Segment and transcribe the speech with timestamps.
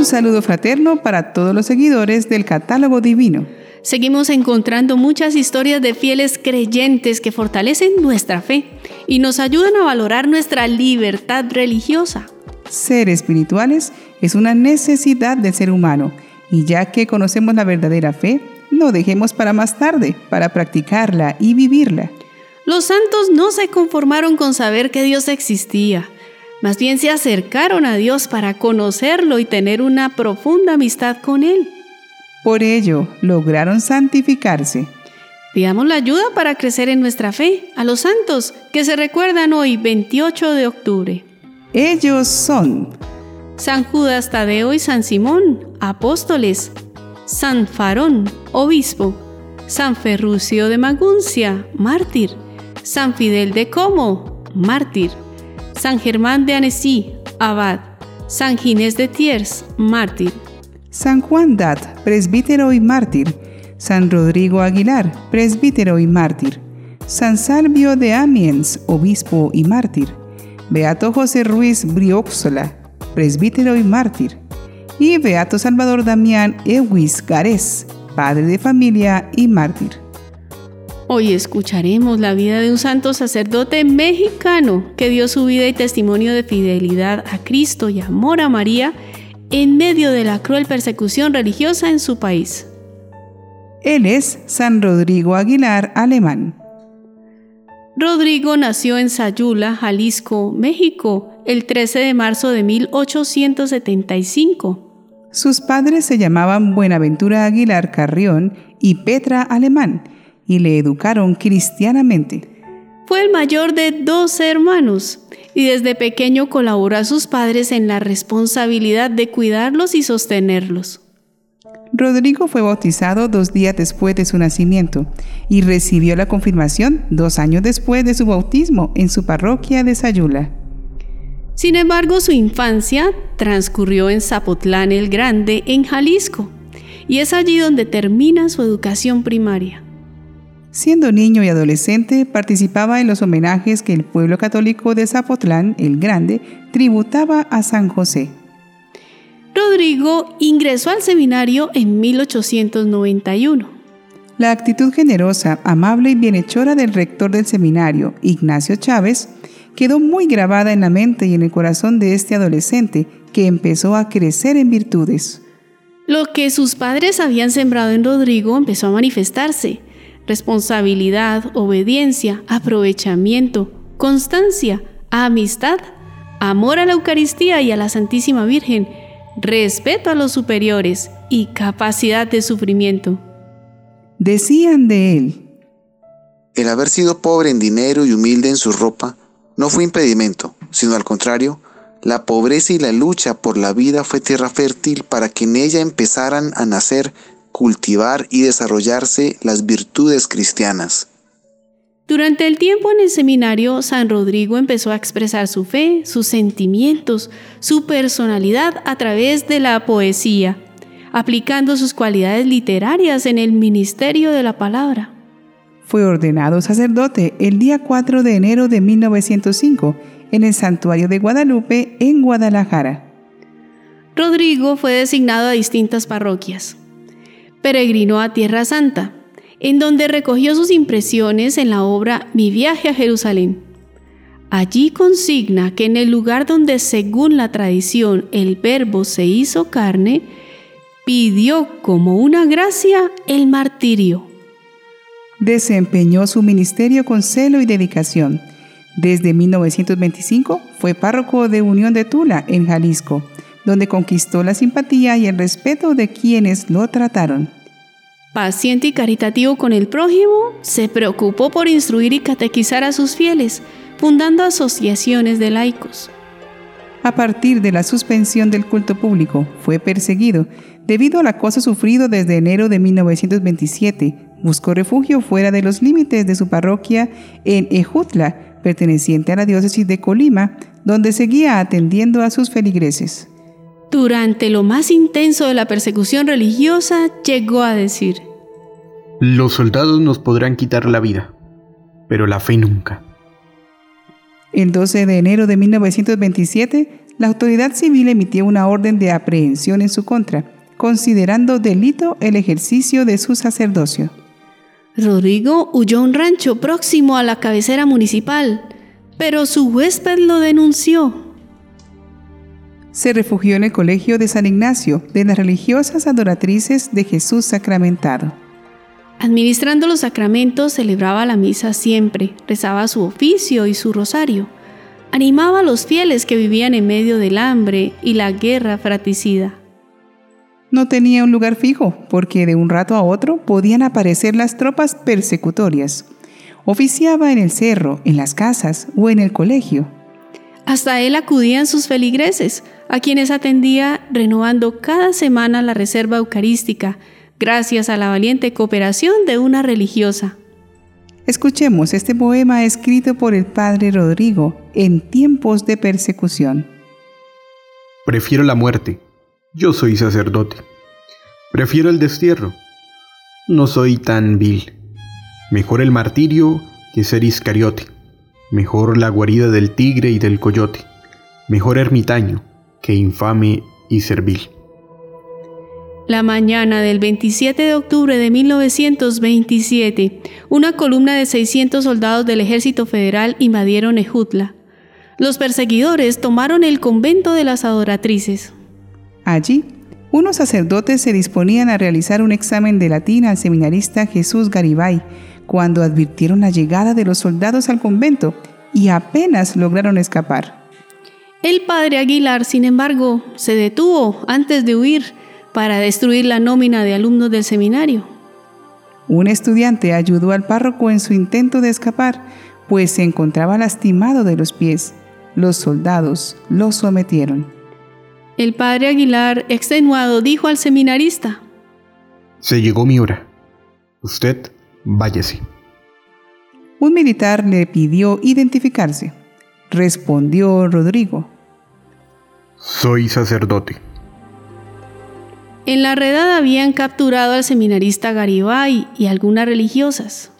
[0.00, 3.46] Un saludo fraterno para todos los seguidores del catálogo divino.
[3.82, 8.64] Seguimos encontrando muchas historias de fieles creyentes que fortalecen nuestra fe
[9.06, 12.26] y nos ayudan a valorar nuestra libertad religiosa.
[12.70, 13.92] Ser espirituales
[14.22, 16.12] es una necesidad del ser humano
[16.50, 18.40] y ya que conocemos la verdadera fe,
[18.70, 22.10] no dejemos para más tarde, para practicarla y vivirla.
[22.64, 26.08] Los santos no se conformaron con saber que Dios existía,
[26.62, 31.68] más bien se acercaron a Dios para conocerlo y tener una profunda amistad con Él.
[32.44, 34.86] Por ello, lograron santificarse.
[35.52, 39.76] Pidamos la ayuda para crecer en nuestra fe a los santos que se recuerdan hoy
[39.76, 41.24] 28 de octubre.
[41.72, 42.88] Ellos son
[43.56, 46.72] San Judas Tadeo y San Simón, apóstoles,
[47.26, 49.14] San Farón, obispo,
[49.66, 52.30] San Ferrucio de Maguncia, mártir,
[52.82, 55.10] San Fidel de Como, mártir,
[55.80, 57.80] San Germán de Annecy, abad,
[58.26, 60.30] San Ginés de Tiers, mártir.
[60.90, 63.34] San Juan Dat, presbítero y mártir,
[63.78, 66.60] San Rodrigo Aguilar, presbítero y mártir,
[67.06, 70.10] San Salvio de Amiens, obispo y mártir,
[70.68, 72.76] Beato José Ruiz Brioxola,
[73.14, 74.36] presbítero y mártir,
[74.98, 79.92] y Beato Salvador Damián Ewis Garés, padre de familia y mártir.
[81.12, 86.32] Hoy escucharemos la vida de un santo sacerdote mexicano que dio su vida y testimonio
[86.32, 88.92] de fidelidad a Cristo y amor a María
[89.50, 92.68] en medio de la cruel persecución religiosa en su país.
[93.82, 96.54] Él es San Rodrigo Aguilar Alemán.
[97.96, 105.26] Rodrigo nació en Sayula, Jalisco, México, el 13 de marzo de 1875.
[105.32, 110.04] Sus padres se llamaban Buenaventura Aguilar Carrión y Petra Alemán
[110.50, 112.42] y le educaron cristianamente.
[113.06, 115.20] Fue el mayor de dos hermanos
[115.54, 121.02] y desde pequeño colaboró a sus padres en la responsabilidad de cuidarlos y sostenerlos.
[121.92, 125.06] Rodrigo fue bautizado dos días después de su nacimiento
[125.48, 130.50] y recibió la confirmación dos años después de su bautismo en su parroquia de Sayula.
[131.54, 136.50] Sin embargo, su infancia transcurrió en Zapotlán el Grande, en Jalisco,
[137.06, 139.84] y es allí donde termina su educación primaria.
[140.72, 145.98] Siendo niño y adolescente, participaba en los homenajes que el pueblo católico de Zapotlán, el
[145.98, 146.40] Grande,
[146.72, 148.28] tributaba a San José.
[149.52, 153.68] Rodrigo ingresó al seminario en 1891.
[154.38, 159.28] La actitud generosa, amable y bienhechora del rector del seminario, Ignacio Chávez,
[159.74, 163.96] quedó muy grabada en la mente y en el corazón de este adolescente que empezó
[163.96, 165.42] a crecer en virtudes.
[166.06, 169.80] Lo que sus padres habían sembrado en Rodrigo empezó a manifestarse
[170.26, 175.78] responsabilidad, obediencia, aprovechamiento, constancia, amistad,
[176.40, 178.88] amor a la Eucaristía y a la Santísima Virgen,
[179.40, 183.18] respeto a los superiores y capacidad de sufrimiento.
[184.18, 185.50] Decían de él,
[186.54, 189.16] el haber sido pobre en dinero y humilde en su ropa
[189.56, 191.60] no fue impedimento, sino al contrario,
[192.02, 195.80] la pobreza y la lucha por la vida fue tierra fértil para que en ella
[195.80, 197.12] empezaran a nacer
[197.60, 201.08] cultivar y desarrollarse las virtudes cristianas.
[202.08, 207.28] Durante el tiempo en el seminario, San Rodrigo empezó a expresar su fe, sus sentimientos,
[207.58, 210.56] su personalidad a través de la poesía,
[211.12, 215.12] aplicando sus cualidades literarias en el ministerio de la palabra.
[215.84, 219.96] Fue ordenado sacerdote el día 4 de enero de 1905
[220.32, 223.04] en el Santuario de Guadalupe en Guadalajara.
[224.16, 226.78] Rodrigo fue designado a distintas parroquias
[227.62, 229.12] peregrinó a Tierra Santa,
[229.60, 233.62] en donde recogió sus impresiones en la obra Mi viaje a Jerusalén.
[234.50, 240.22] Allí consigna que en el lugar donde según la tradición el verbo se hizo carne,
[241.06, 244.26] pidió como una gracia el martirio.
[245.38, 248.40] Desempeñó su ministerio con celo y dedicación.
[248.96, 253.22] Desde 1925 fue párroco de Unión de Tula, en Jalisco,
[253.64, 257.48] donde conquistó la simpatía y el respeto de quienes lo trataron.
[258.32, 263.62] Paciente y caritativo con el prójimo, se preocupó por instruir y catequizar a sus fieles,
[263.98, 266.10] fundando asociaciones de laicos.
[267.02, 270.46] A partir de la suspensión del culto público, fue perseguido
[270.86, 274.16] debido al acoso sufrido desde enero de 1927.
[274.42, 277.08] Buscó refugio fuera de los límites de su parroquia
[277.44, 283.29] en Ejutla, perteneciente a la diócesis de Colima, donde seguía atendiendo a sus feligreses.
[283.90, 288.22] Durante lo más intenso de la persecución religiosa, llegó a decir,
[289.20, 291.34] Los soldados nos podrán quitar la vida,
[292.08, 293.02] pero la fe nunca.
[294.52, 299.88] El 12 de enero de 1927, la autoridad civil emitió una orden de aprehensión en
[299.88, 300.44] su contra,
[300.76, 304.10] considerando delito el ejercicio de su sacerdocio.
[304.96, 308.62] Rodrigo huyó a un rancho próximo a la cabecera municipal,
[309.18, 311.29] pero su huésped lo denunció.
[312.92, 318.32] Se refugió en el colegio de San Ignacio de las religiosas adoratrices de Jesús sacramentado.
[319.20, 324.48] Administrando los sacramentos, celebraba la misa siempre, rezaba su oficio y su rosario.
[325.12, 329.54] Animaba a los fieles que vivían en medio del hambre y la guerra fratricida.
[330.70, 334.94] No tenía un lugar fijo, porque de un rato a otro podían aparecer las tropas
[334.94, 336.06] persecutorias.
[336.64, 339.86] Oficiaba en el cerro, en las casas o en el colegio.
[340.64, 346.98] Hasta él acudían sus feligreses, a quienes atendía renovando cada semana la reserva eucarística,
[347.38, 350.36] gracias a la valiente cooperación de una religiosa.
[351.24, 356.66] Escuchemos este poema escrito por el padre Rodrigo en tiempos de persecución.
[358.04, 358.98] Prefiero la muerte.
[359.54, 360.56] Yo soy sacerdote.
[361.52, 362.52] Prefiero el destierro.
[363.46, 364.72] No soy tan vil.
[365.52, 366.60] Mejor el martirio
[366.92, 367.84] que ser iscariote.
[368.50, 370.80] Mejor la guarida del tigre y del coyote.
[371.46, 372.49] Mejor ermitaño
[372.82, 374.50] que infame y servil.
[376.08, 382.84] La mañana del 27 de octubre de 1927, una columna de 600 soldados del ejército
[382.84, 384.56] federal invadieron Ejutla.
[385.18, 388.52] Los perseguidores tomaron el convento de las adoratrices.
[389.24, 389.64] Allí,
[390.10, 395.02] unos sacerdotes se disponían a realizar un examen de latín al seminarista Jesús Garibay,
[395.46, 398.34] cuando advirtieron la llegada de los soldados al convento
[398.74, 400.59] y apenas lograron escapar.
[401.42, 405.14] El padre Aguilar, sin embargo, se detuvo antes de huir
[405.54, 408.04] para destruir la nómina de alumnos del seminario.
[409.08, 412.22] Un estudiante ayudó al párroco en su intento de escapar,
[412.68, 414.92] pues se encontraba lastimado de los pies.
[415.34, 417.46] Los soldados lo sometieron.
[418.36, 421.40] El padre Aguilar, extenuado, dijo al seminarista,
[422.40, 423.26] Se llegó mi hora.
[424.02, 424.52] Usted
[424.84, 425.40] váyase.
[426.78, 429.19] Un militar le pidió identificarse.
[429.70, 431.28] Respondió Rodrigo.
[432.56, 433.76] Soy sacerdote.
[435.64, 440.32] En la redada habían capturado al seminarista Garibay y algunas religiosas.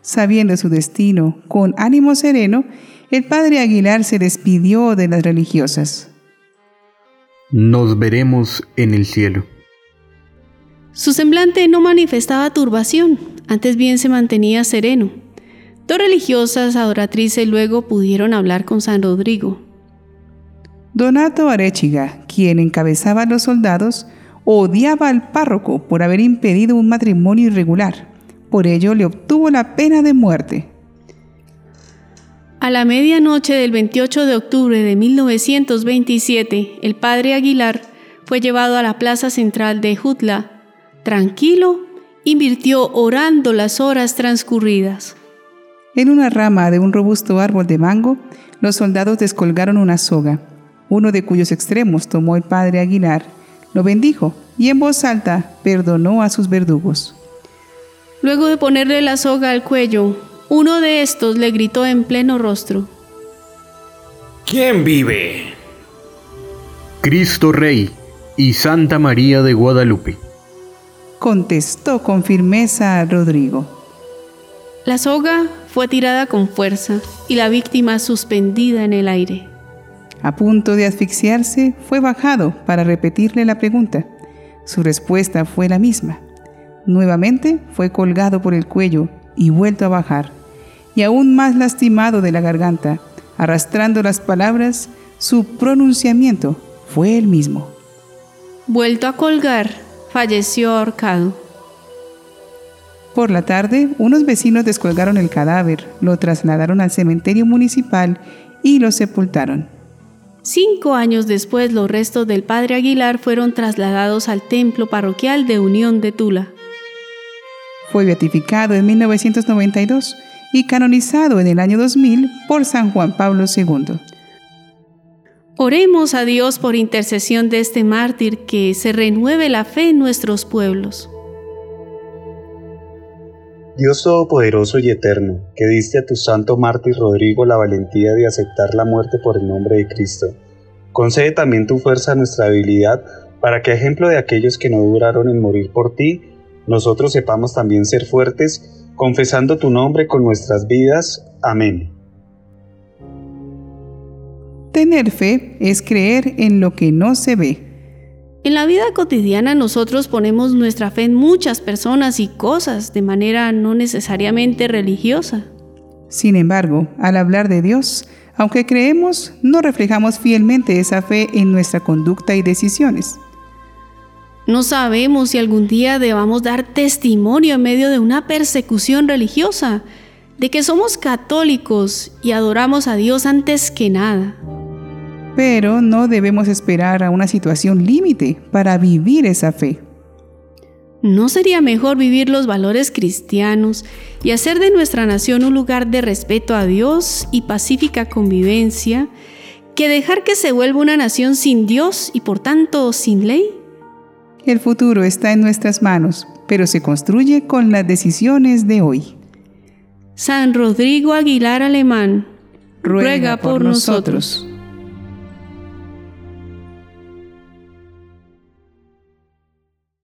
[0.00, 2.64] Sabiendo su destino, con ánimo sereno,
[3.10, 6.10] el padre Aguilar se despidió de las religiosas.
[7.52, 9.46] Nos veremos en el cielo.
[10.92, 15.25] Su semblante no manifestaba turbación, antes bien se mantenía sereno.
[15.86, 19.60] Dos religiosas adoratrices luego pudieron hablar con San Rodrigo.
[20.94, 24.06] Donato Arechiga, quien encabezaba a los soldados,
[24.44, 28.08] odiaba al párroco por haber impedido un matrimonio irregular.
[28.50, 30.68] Por ello le obtuvo la pena de muerte.
[32.58, 37.82] A la medianoche del 28 de octubre de 1927, el padre Aguilar
[38.24, 40.62] fue llevado a la plaza central de Jutla.
[41.04, 41.80] Tranquilo,
[42.24, 45.16] invirtió orando las horas transcurridas.
[45.96, 48.18] En una rama de un robusto árbol de mango,
[48.60, 50.38] los soldados descolgaron una soga,
[50.90, 53.24] uno de cuyos extremos tomó el padre Aguilar,
[53.72, 57.14] lo bendijo y en voz alta perdonó a sus verdugos.
[58.20, 60.16] Luego de ponerle la soga al cuello,
[60.50, 62.86] uno de estos le gritó en pleno rostro.
[64.44, 65.54] ¿Quién vive?
[67.00, 67.90] Cristo Rey
[68.36, 70.18] y Santa María de Guadalupe.
[71.18, 73.64] Contestó con firmeza Rodrigo.
[74.84, 79.46] La soga fue tirada con fuerza y la víctima suspendida en el aire.
[80.22, 84.06] A punto de asfixiarse, fue bajado para repetirle la pregunta.
[84.64, 86.18] Su respuesta fue la misma.
[86.86, 90.30] Nuevamente fue colgado por el cuello y vuelto a bajar,
[90.94, 92.98] y aún más lastimado de la garganta,
[93.36, 96.56] arrastrando las palabras, su pronunciamiento
[96.88, 97.68] fue el mismo.
[98.66, 99.68] Vuelto a colgar,
[100.10, 101.45] falleció ahorcado.
[103.16, 108.20] Por la tarde, unos vecinos descolgaron el cadáver, lo trasladaron al cementerio municipal
[108.62, 109.70] y lo sepultaron.
[110.42, 116.02] Cinco años después, los restos del padre Aguilar fueron trasladados al templo parroquial de Unión
[116.02, 116.52] de Tula.
[117.90, 120.14] Fue beatificado en 1992
[120.52, 123.98] y canonizado en el año 2000 por San Juan Pablo II.
[125.56, 130.44] Oremos a Dios por intercesión de este mártir que se renueve la fe en nuestros
[130.44, 131.08] pueblos.
[133.76, 138.74] Dios Todopoderoso y Eterno, que diste a tu santo mártir Rodrigo la valentía de aceptar
[138.74, 140.28] la muerte por el nombre de Cristo,
[140.92, 143.04] concede también tu fuerza a nuestra habilidad
[143.38, 146.22] para que, ejemplo de aquellos que no duraron en morir por ti,
[146.66, 151.22] nosotros sepamos también ser fuertes, confesando tu nombre con nuestras vidas.
[151.42, 151.92] Amén.
[154.72, 157.65] Tener fe es creer en lo que no se ve.
[158.46, 163.50] En la vida cotidiana nosotros ponemos nuestra fe en muchas personas y cosas de manera
[163.50, 165.46] no necesariamente religiosa.
[166.08, 171.80] Sin embargo, al hablar de Dios, aunque creemos, no reflejamos fielmente esa fe en nuestra
[171.80, 173.16] conducta y decisiones.
[174.46, 179.82] No sabemos si algún día debamos dar testimonio en medio de una persecución religiosa,
[180.38, 184.36] de que somos católicos y adoramos a Dios antes que nada.
[185.36, 189.78] Pero no debemos esperar a una situación límite para vivir esa fe.
[191.02, 193.84] ¿No sería mejor vivir los valores cristianos
[194.24, 199.08] y hacer de nuestra nación un lugar de respeto a Dios y pacífica convivencia
[199.76, 203.44] que dejar que se vuelva una nación sin Dios y por tanto sin ley?
[204.46, 209.16] El futuro está en nuestras manos, pero se construye con las decisiones de hoy.
[210.14, 212.26] San Rodrigo Aguilar Alemán,
[212.82, 214.48] ruega, por, nosotros.